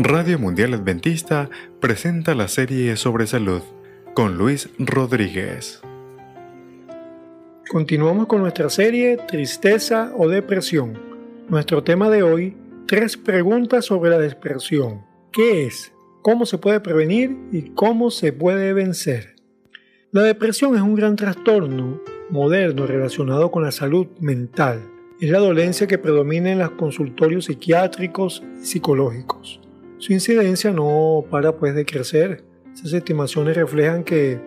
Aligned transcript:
Radio 0.00 0.38
Mundial 0.38 0.74
Adventista 0.74 1.50
presenta 1.80 2.36
la 2.36 2.46
serie 2.46 2.94
sobre 2.94 3.26
salud 3.26 3.62
con 4.14 4.38
Luis 4.38 4.70
Rodríguez. 4.78 5.82
Continuamos 7.68 8.28
con 8.28 8.42
nuestra 8.42 8.70
serie 8.70 9.16
Tristeza 9.26 10.12
o 10.16 10.28
Depresión. 10.28 10.96
Nuestro 11.48 11.82
tema 11.82 12.10
de 12.10 12.22
hoy, 12.22 12.56
tres 12.86 13.16
preguntas 13.16 13.86
sobre 13.86 14.10
la 14.10 14.20
depresión. 14.20 15.02
¿Qué 15.32 15.66
es? 15.66 15.92
¿Cómo 16.22 16.46
se 16.46 16.58
puede 16.58 16.78
prevenir? 16.78 17.36
¿Y 17.50 17.70
cómo 17.70 18.12
se 18.12 18.32
puede 18.32 18.72
vencer? 18.72 19.34
La 20.12 20.22
depresión 20.22 20.76
es 20.76 20.80
un 20.80 20.94
gran 20.94 21.16
trastorno 21.16 22.00
moderno 22.30 22.86
relacionado 22.86 23.50
con 23.50 23.64
la 23.64 23.72
salud 23.72 24.06
mental. 24.20 24.80
Es 25.20 25.30
la 25.30 25.40
dolencia 25.40 25.88
que 25.88 25.98
predomina 25.98 26.52
en 26.52 26.60
los 26.60 26.70
consultorios 26.70 27.46
psiquiátricos 27.46 28.44
y 28.62 28.64
psicológicos. 28.64 29.60
Su 29.98 30.12
incidencia 30.12 30.70
no 30.70 31.24
para 31.28 31.56
pues 31.56 31.74
de 31.74 31.84
crecer. 31.84 32.44
Esas 32.72 32.92
estimaciones 32.92 33.56
reflejan 33.56 34.04
que 34.04 34.40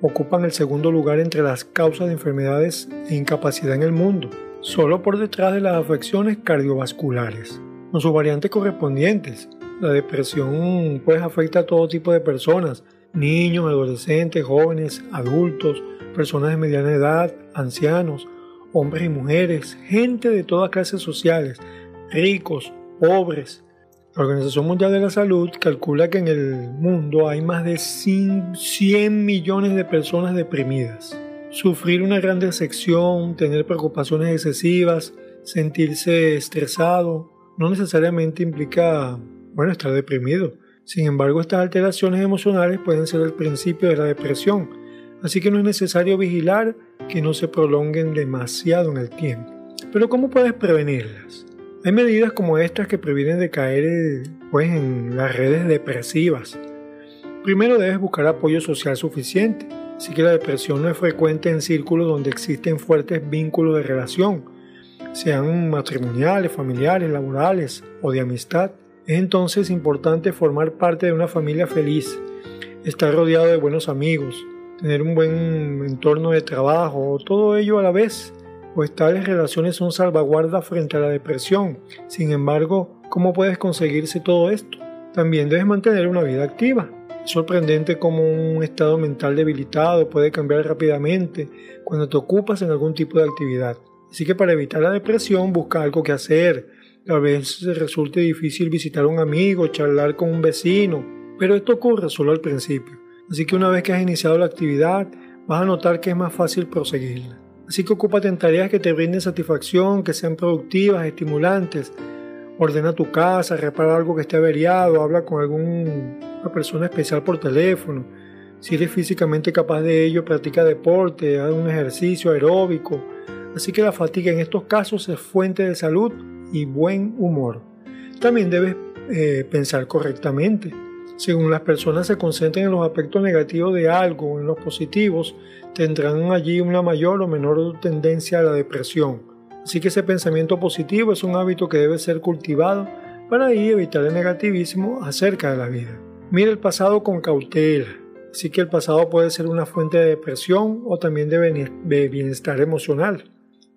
ocupan 0.00 0.44
el 0.44 0.52
segundo 0.52 0.92
lugar 0.92 1.18
entre 1.18 1.42
las 1.42 1.64
causas 1.64 2.06
de 2.06 2.12
enfermedades 2.12 2.88
e 3.08 3.16
incapacidad 3.16 3.74
en 3.74 3.82
el 3.82 3.90
mundo, 3.90 4.30
solo 4.60 5.02
por 5.02 5.18
detrás 5.18 5.52
de 5.52 5.60
las 5.60 5.74
afecciones 5.74 6.38
cardiovasculares. 6.44 7.60
Con 7.90 8.00
sus 8.00 8.12
variantes 8.12 8.52
correspondientes, 8.52 9.48
la 9.80 9.88
depresión 9.88 11.02
pues 11.04 11.20
afecta 11.20 11.60
a 11.60 11.66
todo 11.66 11.88
tipo 11.88 12.12
de 12.12 12.20
personas, 12.20 12.84
niños, 13.12 13.66
adolescentes, 13.66 14.44
jóvenes, 14.44 15.02
adultos, 15.10 15.82
personas 16.14 16.50
de 16.50 16.56
mediana 16.56 16.92
edad, 16.92 17.34
ancianos, 17.54 18.28
hombres 18.72 19.02
y 19.02 19.08
mujeres, 19.08 19.76
gente 19.86 20.30
de 20.30 20.44
todas 20.44 20.70
clases 20.70 21.02
sociales, 21.02 21.58
ricos, 22.12 22.72
pobres, 23.00 23.64
la 24.16 24.22
Organización 24.22 24.66
Mundial 24.66 24.92
de 24.92 25.00
la 25.00 25.10
Salud 25.10 25.50
calcula 25.58 26.08
que 26.08 26.18
en 26.18 26.28
el 26.28 26.70
mundo 26.70 27.28
hay 27.28 27.42
más 27.42 27.64
de 27.64 27.78
100 27.78 29.24
millones 29.24 29.74
de 29.74 29.84
personas 29.84 30.36
deprimidas. 30.36 31.18
Sufrir 31.50 32.00
una 32.00 32.20
gran 32.20 32.38
decepción, 32.38 33.36
tener 33.36 33.66
preocupaciones 33.66 34.32
excesivas, 34.32 35.14
sentirse 35.42 36.36
estresado, 36.36 37.28
no 37.58 37.70
necesariamente 37.70 38.44
implica, 38.44 39.18
bueno, 39.52 39.72
estar 39.72 39.90
deprimido. 39.90 40.54
Sin 40.84 41.06
embargo, 41.06 41.40
estas 41.40 41.60
alteraciones 41.60 42.22
emocionales 42.22 42.78
pueden 42.84 43.08
ser 43.08 43.20
el 43.20 43.32
principio 43.32 43.88
de 43.88 43.96
la 43.96 44.04
depresión, 44.04 44.70
así 45.22 45.40
que 45.40 45.50
no 45.50 45.58
es 45.58 45.64
necesario 45.64 46.16
vigilar 46.16 46.76
que 47.08 47.20
no 47.20 47.34
se 47.34 47.48
prolonguen 47.48 48.14
demasiado 48.14 48.92
en 48.92 48.98
el 48.98 49.10
tiempo. 49.10 49.52
Pero 49.92 50.08
¿cómo 50.08 50.30
puedes 50.30 50.52
prevenirlas? 50.52 51.46
Hay 51.86 51.92
medidas 51.92 52.32
como 52.32 52.56
estas 52.56 52.88
que 52.88 52.96
previenen 52.96 53.38
de 53.38 53.50
caer 53.50 54.22
pues, 54.50 54.70
en 54.70 55.18
las 55.18 55.36
redes 55.36 55.68
depresivas. 55.68 56.58
Primero 57.42 57.76
debes 57.76 58.00
buscar 58.00 58.26
apoyo 58.26 58.62
social 58.62 58.96
suficiente, 58.96 59.68
así 59.94 60.14
que 60.14 60.22
la 60.22 60.32
depresión 60.32 60.80
no 60.80 60.88
es 60.88 60.96
frecuente 60.96 61.50
en 61.50 61.60
círculos 61.60 62.08
donde 62.08 62.30
existen 62.30 62.78
fuertes 62.78 63.28
vínculos 63.28 63.76
de 63.76 63.82
relación, 63.82 64.46
sean 65.12 65.68
matrimoniales, 65.68 66.50
familiares, 66.50 67.10
laborales 67.10 67.84
o 68.00 68.12
de 68.12 68.20
amistad. 68.20 68.70
Es 69.06 69.18
entonces 69.18 69.68
importante 69.68 70.32
formar 70.32 70.72
parte 70.72 71.04
de 71.04 71.12
una 71.12 71.28
familia 71.28 71.66
feliz, 71.66 72.18
estar 72.86 73.14
rodeado 73.14 73.44
de 73.44 73.58
buenos 73.58 73.90
amigos, 73.90 74.42
tener 74.80 75.02
un 75.02 75.14
buen 75.14 75.84
entorno 75.84 76.30
de 76.30 76.40
trabajo, 76.40 77.18
todo 77.26 77.58
ello 77.58 77.78
a 77.78 77.82
la 77.82 77.90
vez 77.90 78.32
pues 78.74 78.94
tales 78.94 79.24
relaciones 79.24 79.76
son 79.76 79.92
salvaguardas 79.92 80.66
frente 80.66 80.96
a 80.96 81.00
la 81.00 81.08
depresión. 81.08 81.78
Sin 82.08 82.32
embargo, 82.32 83.00
¿cómo 83.08 83.32
puedes 83.32 83.56
conseguirse 83.56 84.20
todo 84.20 84.50
esto? 84.50 84.78
También 85.12 85.48
debes 85.48 85.66
mantener 85.66 86.08
una 86.08 86.22
vida 86.22 86.42
activa. 86.42 86.90
Es 87.24 87.30
sorprendente 87.30 87.98
cómo 87.98 88.22
un 88.22 88.62
estado 88.64 88.98
mental 88.98 89.36
debilitado 89.36 90.10
puede 90.10 90.32
cambiar 90.32 90.66
rápidamente 90.66 91.48
cuando 91.84 92.08
te 92.08 92.16
ocupas 92.16 92.62
en 92.62 92.70
algún 92.70 92.94
tipo 92.94 93.18
de 93.18 93.24
actividad. 93.24 93.78
Así 94.10 94.24
que 94.24 94.34
para 94.34 94.52
evitar 94.52 94.82
la 94.82 94.90
depresión, 94.90 95.52
busca 95.52 95.82
algo 95.82 96.02
que 96.02 96.12
hacer. 96.12 96.68
A 97.08 97.18
veces 97.18 97.78
resulte 97.78 98.20
difícil 98.20 98.70
visitar 98.70 99.04
a 99.04 99.08
un 99.08 99.20
amigo, 99.20 99.68
charlar 99.68 100.16
con 100.16 100.30
un 100.30 100.42
vecino, 100.42 101.04
pero 101.38 101.54
esto 101.54 101.74
ocurre 101.74 102.08
solo 102.08 102.32
al 102.32 102.40
principio. 102.40 102.98
Así 103.30 103.46
que 103.46 103.56
una 103.56 103.68
vez 103.68 103.82
que 103.82 103.92
has 103.92 104.02
iniciado 104.02 104.36
la 104.36 104.46
actividad, 104.46 105.06
vas 105.46 105.62
a 105.62 105.64
notar 105.64 106.00
que 106.00 106.10
es 106.10 106.16
más 106.16 106.32
fácil 106.32 106.66
proseguirla. 106.66 107.43
Así 107.68 107.82
que 107.82 107.92
ocúpate 107.92 108.28
en 108.28 108.36
tareas 108.36 108.70
que 108.70 108.78
te 108.78 108.92
brinden 108.92 109.20
satisfacción, 109.20 110.02
que 110.02 110.12
sean 110.12 110.36
productivas, 110.36 111.06
estimulantes. 111.06 111.92
Ordena 112.58 112.92
tu 112.92 113.10
casa, 113.10 113.56
repara 113.56 113.96
algo 113.96 114.14
que 114.14 114.22
esté 114.22 114.36
averiado, 114.36 115.02
habla 115.02 115.24
con 115.24 115.40
alguna 115.40 116.52
persona 116.52 116.86
especial 116.86 117.22
por 117.22 117.38
teléfono. 117.38 118.04
Si 118.60 118.74
eres 118.74 118.90
físicamente 118.90 119.52
capaz 119.52 119.80
de 119.82 120.04
ello, 120.04 120.24
practica 120.24 120.64
deporte, 120.64 121.40
haz 121.40 121.52
un 121.52 121.68
ejercicio 121.68 122.30
aeróbico. 122.30 123.02
Así 123.56 123.72
que 123.72 123.82
la 123.82 123.92
fatiga 123.92 124.32
en 124.32 124.40
estos 124.40 124.64
casos 124.64 125.08
es 125.08 125.18
fuente 125.18 125.64
de 125.64 125.74
salud 125.74 126.12
y 126.52 126.64
buen 126.64 127.14
humor. 127.18 127.62
También 128.20 128.50
debes 128.50 128.76
eh, 129.10 129.46
pensar 129.50 129.86
correctamente. 129.86 130.72
Según 131.16 131.50
las 131.50 131.60
personas 131.60 132.08
se 132.08 132.18
concentren 132.18 132.66
en 132.66 132.72
los 132.72 132.84
aspectos 132.84 133.22
negativos 133.22 133.72
de 133.74 133.88
algo 133.88 134.32
o 134.32 134.40
en 134.40 134.46
los 134.46 134.58
positivos, 134.58 135.36
tendrán 135.72 136.32
allí 136.32 136.60
una 136.60 136.82
mayor 136.82 137.22
o 137.22 137.28
menor 137.28 137.80
tendencia 137.80 138.40
a 138.40 138.42
la 138.42 138.52
depresión. 138.52 139.22
Así 139.62 139.80
que 139.80 139.88
ese 139.88 140.02
pensamiento 140.02 140.58
positivo 140.58 141.12
es 141.12 141.22
un 141.22 141.36
hábito 141.36 141.68
que 141.68 141.78
debe 141.78 141.98
ser 141.98 142.20
cultivado 142.20 142.88
para 143.30 143.46
ahí 143.46 143.68
evitar 143.68 144.04
el 144.04 144.12
negativismo 144.12 145.04
acerca 145.04 145.52
de 145.52 145.56
la 145.56 145.68
vida. 145.68 145.98
Mira 146.30 146.50
el 146.50 146.58
pasado 146.58 147.02
con 147.02 147.20
cautela. 147.20 147.86
Así 148.30 148.50
que 148.50 148.60
el 148.60 148.68
pasado 148.68 149.08
puede 149.08 149.30
ser 149.30 149.46
una 149.46 149.64
fuente 149.64 149.96
de 149.96 150.06
depresión 150.06 150.82
o 150.84 150.98
también 150.98 151.28
de 151.28 152.08
bienestar 152.08 152.60
emocional. 152.60 153.30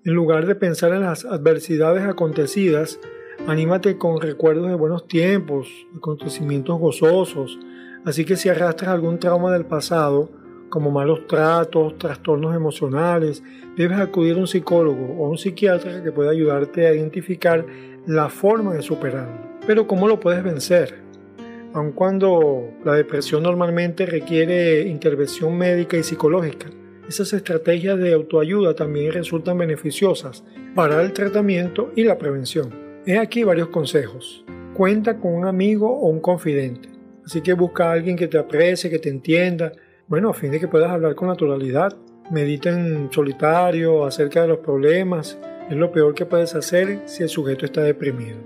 En 0.04 0.14
lugar 0.14 0.48
de 0.48 0.56
pensar 0.56 0.94
en 0.94 1.02
las 1.02 1.25
adversidades 1.25 2.04
acontecidas, 2.04 3.00
Anímate 3.47 3.97
con 3.97 4.19
recuerdos 4.19 4.68
de 4.68 4.75
buenos 4.75 5.08
tiempos, 5.08 5.69
acontecimientos 5.96 6.78
gozosos. 6.78 7.58
Así 8.03 8.25
que 8.25 8.35
si 8.35 8.50
arrastras 8.50 8.91
algún 8.91 9.19
trauma 9.19 9.53
del 9.53 9.66
pasado, 9.66 10.30
como 10.68 10.91
malos 10.91 11.28
tratos, 11.28 11.97
trastornos 11.97 12.53
emocionales, 12.53 13.41
debes 13.78 14.00
acudir 14.00 14.36
a 14.36 14.40
un 14.40 14.47
psicólogo 14.47 15.16
o 15.18 15.30
un 15.30 15.38
psiquiatra 15.38 16.03
que 16.03 16.12
pueda 16.12 16.31
ayudarte 16.31 16.88
a 16.88 16.94
identificar 16.94 17.66
la 18.06 18.28
forma 18.28 18.74
de 18.74 18.81
superarlo. 18.81 19.47
Pero 19.66 19.88
¿cómo 19.88 20.09
lo 20.09 20.19
puedes 20.19 20.44
vencer? 20.44 21.00
Aun 21.74 21.94
cuando 21.94 22.72
la 22.84 22.96
depresión 22.96 23.44
normalmente 23.44 24.06
requiere 24.06 24.81
intervención 24.81 25.57
médica 25.57 25.96
y 25.96 26.03
psicológica, 26.03 26.68
esas 27.07 27.31
estrategias 27.31 27.97
de 27.97 28.12
autoayuda 28.12 28.75
también 28.75 29.13
resultan 29.13 29.57
beneficiosas 29.57 30.44
para 30.75 31.02
el 31.02 31.13
tratamiento 31.13 31.94
y 31.96 32.03
la 32.03 32.18
prevención. 32.18 32.87
He 33.09 33.18
aquí 33.18 33.45
varios 33.45 33.69
consejos. 33.69 34.44
Cuenta 34.73 35.18
con 35.18 35.34
un 35.34 35.45
amigo 35.45 35.90
o 35.90 36.07
un 36.07 36.19
confidente. 36.19 36.90
Así 37.25 37.40
que 37.40 37.53
busca 37.53 37.88
a 37.88 37.94
alguien 37.94 38.18
que 38.18 38.28
te 38.28 38.38
aprecie, 38.38 38.90
que 38.90 39.00
te 39.00 39.07
entienda, 39.07 39.72
bueno, 40.09 40.29
a 40.29 40.34
fin 40.34 40.51
de 40.51 40.59
que 40.59 40.68
puedas 40.68 40.91
hablar 40.91 41.16
con 41.16 41.29
naturalidad. 41.29 41.95
Medita 42.31 42.69
en 42.69 43.09
solitario 43.09 44.03
acerca 44.03 44.41
de 44.41 44.50
los 44.50 44.57
problemas. 44.57 45.40
Es 45.69 45.78
lo 45.78 45.90
peor 45.90 46.16
que 46.16 46.25
puedes 46.25 46.53
hacer 46.53 47.03
si 47.06 47.23
el 47.23 47.29
sujeto 47.29 47.63
está 47.63 47.81
deprimido. 47.81 48.40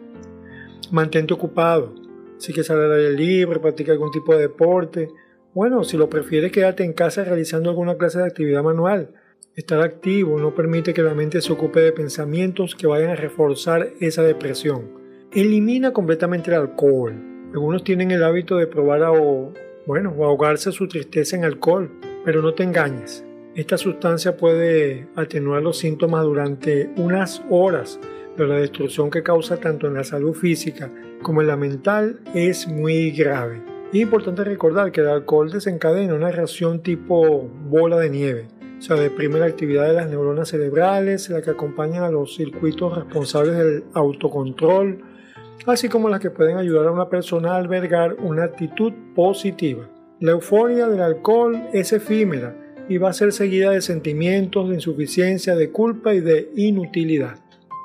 Mantente 0.92 1.34
ocupado. 1.34 1.96
Si 2.38 2.54
que 2.54 2.64
salir 2.64 2.84
al 2.84 2.94
aire 2.94 3.14
libre, 3.14 3.60
practica 3.60 3.94
algún 3.94 4.12
tipo 4.12 4.36
de 4.36 4.42
deporte. 4.42 5.10
Bueno, 5.56 5.84
si 5.84 5.98
lo 5.98 6.08
prefieres, 6.08 6.52
quédate 6.52 6.84
en 6.84 6.94
casa 6.94 7.24
realizando 7.24 7.72
alguna 7.72 7.98
clase 7.98 8.20
de 8.20 8.26
actividad 8.26 8.62
manual. 8.62 9.10
Estar 9.54 9.82
activo 9.82 10.40
no 10.40 10.56
permite 10.56 10.94
que 10.94 11.02
la 11.02 11.14
mente 11.14 11.42
se 11.42 11.52
ocupe 11.52 11.82
de 11.82 11.92
pensamientos 11.92 12.74
que 12.74 12.88
vayan 12.88 13.10
a 13.10 13.16
reforzar 13.16 13.90
esa 14.00 14.24
depresión. 14.24 14.90
Elimina 15.34 15.92
completamente 15.92 16.52
el 16.52 16.56
alcohol. 16.62 17.14
Algunos 17.52 17.84
tienen 17.84 18.12
el 18.12 18.24
hábito 18.24 18.56
de 18.56 18.68
probar 18.68 19.04
a, 19.04 19.12
bueno, 19.86 20.16
ahogarse 20.24 20.72
su 20.72 20.88
tristeza 20.88 21.36
en 21.36 21.44
alcohol, 21.44 21.92
pero 22.24 22.42
no 22.42 22.54
te 22.54 22.64
engañes. 22.64 23.26
Esta 23.54 23.78
sustancia 23.78 24.38
puede 24.38 25.10
atenuar 25.18 25.62
los 25.62 25.80
síntomas 25.80 26.24
durante 26.24 26.90
unas 26.96 27.44
horas, 27.50 28.00
pero 28.38 28.48
la 28.48 28.60
destrucción 28.60 29.10
que 29.10 29.22
causa 29.22 29.58
tanto 29.58 29.86
en 29.86 29.96
la 29.96 30.06
salud 30.06 30.34
física 30.34 30.90
como 31.22 31.42
en 31.42 31.48
la 31.48 31.58
mental 31.58 32.22
es 32.34 32.70
muy 32.70 33.12
grave. 33.12 33.62
Es 33.92 34.00
importante 34.00 34.46
recordar 34.46 34.94
que 34.94 35.02
el 35.02 35.10
alcohol 35.10 35.52
desencadena 35.52 36.16
una 36.16 36.32
reacción 36.32 36.82
tipo 36.82 37.50
bola 37.68 38.00
de 38.00 38.10
nieve 38.10 38.61
o 38.82 38.84
sea, 38.84 38.96
deprime 38.96 39.38
la 39.38 39.46
actividad 39.46 39.86
de 39.86 39.94
las 39.94 40.10
neuronas 40.10 40.50
cerebrales, 40.50 41.30
la 41.30 41.44
que 41.44 41.52
acompañan 41.52 42.02
a 42.04 42.10
los 42.10 42.36
circuitos 42.36 42.96
responsables 42.96 43.56
del 43.56 43.84
autocontrol, 43.94 45.04
así 45.68 45.88
como 45.88 46.10
las 46.10 46.20
que 46.20 46.32
pueden 46.32 46.58
ayudar 46.58 46.88
a 46.88 46.92
una 46.92 47.08
persona 47.08 47.52
a 47.52 47.58
albergar 47.58 48.16
una 48.16 48.46
actitud 48.46 48.92
positiva. 49.14 49.88
La 50.20 50.32
euforia 50.32 50.88
del 50.88 51.00
alcohol 51.00 51.62
es 51.74 51.94
efímera 51.94 52.58
y 52.90 52.98
va 52.98 53.12
a 53.12 53.14
ser 53.14 53.34
seguida 53.34 53.70
de 53.70 53.82
sentimientos 53.82 54.68
de 54.68 54.74
insuficiencia, 54.74 55.56
de 55.56 55.70
culpa 55.70 56.16
y 56.16 56.22
de 56.22 56.50
inutilidad. 56.56 57.36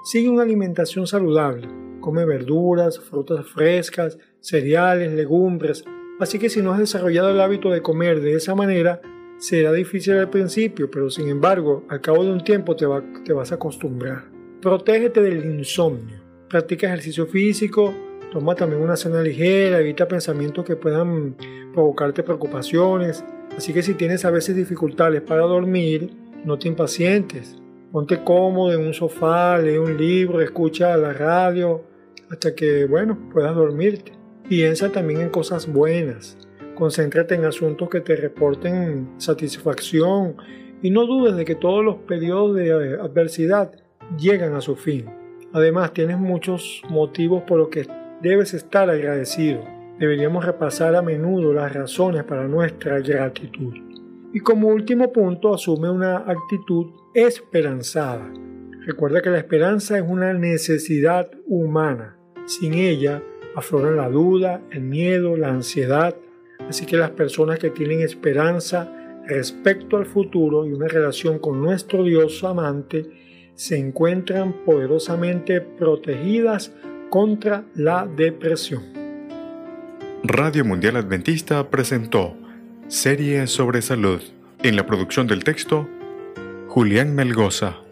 Sigue 0.02 0.30
una 0.30 0.44
alimentación 0.44 1.06
saludable. 1.06 1.68
Come 2.00 2.24
verduras, 2.24 3.00
frutas 3.00 3.44
frescas, 3.46 4.16
cereales, 4.40 5.12
legumbres, 5.12 5.84
así 6.20 6.38
que 6.38 6.48
si 6.48 6.62
no 6.62 6.72
has 6.72 6.78
desarrollado 6.78 7.28
el 7.28 7.40
hábito 7.42 7.68
de 7.68 7.82
comer 7.82 8.22
de 8.22 8.32
esa 8.32 8.54
manera, 8.54 9.02
será 9.38 9.72
difícil 9.72 10.14
al 10.14 10.30
principio, 10.30 10.90
pero 10.90 11.10
sin 11.10 11.28
embargo, 11.28 11.84
al 11.88 12.00
cabo 12.00 12.24
de 12.24 12.32
un 12.32 12.42
tiempo 12.42 12.74
te, 12.76 12.86
vas 12.86 13.52
a 13.52 13.54
acostumbrar. 13.54 14.24
Protégete 14.60 15.20
del 15.20 15.44
insomnio. 15.44 16.16
Practica 16.48 16.86
ejercicio 16.86 17.26
físico, 17.26 17.94
toma 18.32 18.54
también 18.54 18.82
una 18.82 18.96
cena 18.96 19.20
ligera, 19.20 19.80
evita 19.80 20.08
pensamientos 20.08 20.64
que 20.64 20.76
puedan 20.76 21.36
provocarte 21.72 22.22
preocupaciones. 22.22 23.24
Así 23.56 23.72
que 23.72 23.82
si 23.82 23.94
tienes 23.94 24.24
a 24.24 24.30
veces 24.30 24.56
dificultades 24.56 25.22
para 25.22 25.42
dormir, 25.42 26.10
no 26.44 26.58
te 26.58 26.68
impacientes. 26.68 27.56
Ponte 27.92 28.22
cómodo 28.22 28.72
en 28.72 28.86
un 28.86 28.94
sofá, 28.94 29.58
lee 29.58 29.78
un 29.78 29.96
libro, 29.96 30.40
escucha 30.40 30.96
la 30.96 31.12
radio, 31.12 31.82
hasta 32.30 32.54
que, 32.54 32.84
bueno, 32.84 33.18
puedas 33.32 33.54
dormirte. 33.54 34.12
Piensa 34.48 34.90
también 34.90 35.20
en 35.20 35.28
cosas 35.30 35.66
buenas. 35.66 36.36
Concéntrate 36.76 37.34
en 37.34 37.46
asuntos 37.46 37.88
que 37.88 38.02
te 38.02 38.14
reporten 38.16 39.08
satisfacción 39.16 40.36
y 40.82 40.90
no 40.90 41.06
dudes 41.06 41.34
de 41.34 41.46
que 41.46 41.54
todos 41.54 41.82
los 41.82 41.96
periodos 41.96 42.54
de 42.54 42.68
eh, 42.68 42.98
adversidad 43.00 43.72
llegan 44.18 44.54
a 44.54 44.60
su 44.60 44.76
fin. 44.76 45.06
Además, 45.54 45.94
tienes 45.94 46.18
muchos 46.18 46.82
motivos 46.90 47.44
por 47.44 47.58
los 47.58 47.68
que 47.68 47.86
debes 48.20 48.52
estar 48.52 48.90
agradecido. 48.90 49.64
Deberíamos 49.98 50.44
repasar 50.44 50.94
a 50.94 51.00
menudo 51.00 51.54
las 51.54 51.72
razones 51.72 52.24
para 52.24 52.46
nuestra 52.46 53.00
gratitud. 53.00 53.74
Y 54.34 54.40
como 54.40 54.68
último 54.68 55.10
punto, 55.10 55.54
asume 55.54 55.88
una 55.88 56.18
actitud 56.18 56.88
esperanzada. 57.14 58.30
Recuerda 58.84 59.22
que 59.22 59.30
la 59.30 59.38
esperanza 59.38 59.96
es 59.96 60.04
una 60.06 60.34
necesidad 60.34 61.30
humana. 61.46 62.18
Sin 62.44 62.74
ella 62.74 63.22
afloran 63.54 63.96
la 63.96 64.10
duda, 64.10 64.60
el 64.70 64.82
miedo, 64.82 65.38
la 65.38 65.48
ansiedad. 65.48 66.14
Así 66.68 66.86
que 66.86 66.96
las 66.96 67.10
personas 67.10 67.58
que 67.58 67.70
tienen 67.70 68.00
esperanza 68.00 68.90
respecto 69.26 69.96
al 69.96 70.06
futuro 70.06 70.66
y 70.66 70.72
una 70.72 70.88
relación 70.88 71.38
con 71.38 71.60
nuestro 71.62 72.04
Dios 72.04 72.42
amante 72.44 73.06
se 73.54 73.78
encuentran 73.78 74.52
poderosamente 74.64 75.60
protegidas 75.60 76.72
contra 77.10 77.64
la 77.74 78.06
depresión. 78.06 78.82
Radio 80.22 80.64
Mundial 80.64 80.96
Adventista 80.96 81.70
presentó 81.70 82.34
Serie 82.88 83.46
sobre 83.46 83.82
Salud. 83.82 84.20
En 84.62 84.76
la 84.76 84.86
producción 84.86 85.26
del 85.26 85.44
texto, 85.44 85.88
Julián 86.68 87.14
Melgoza. 87.14 87.85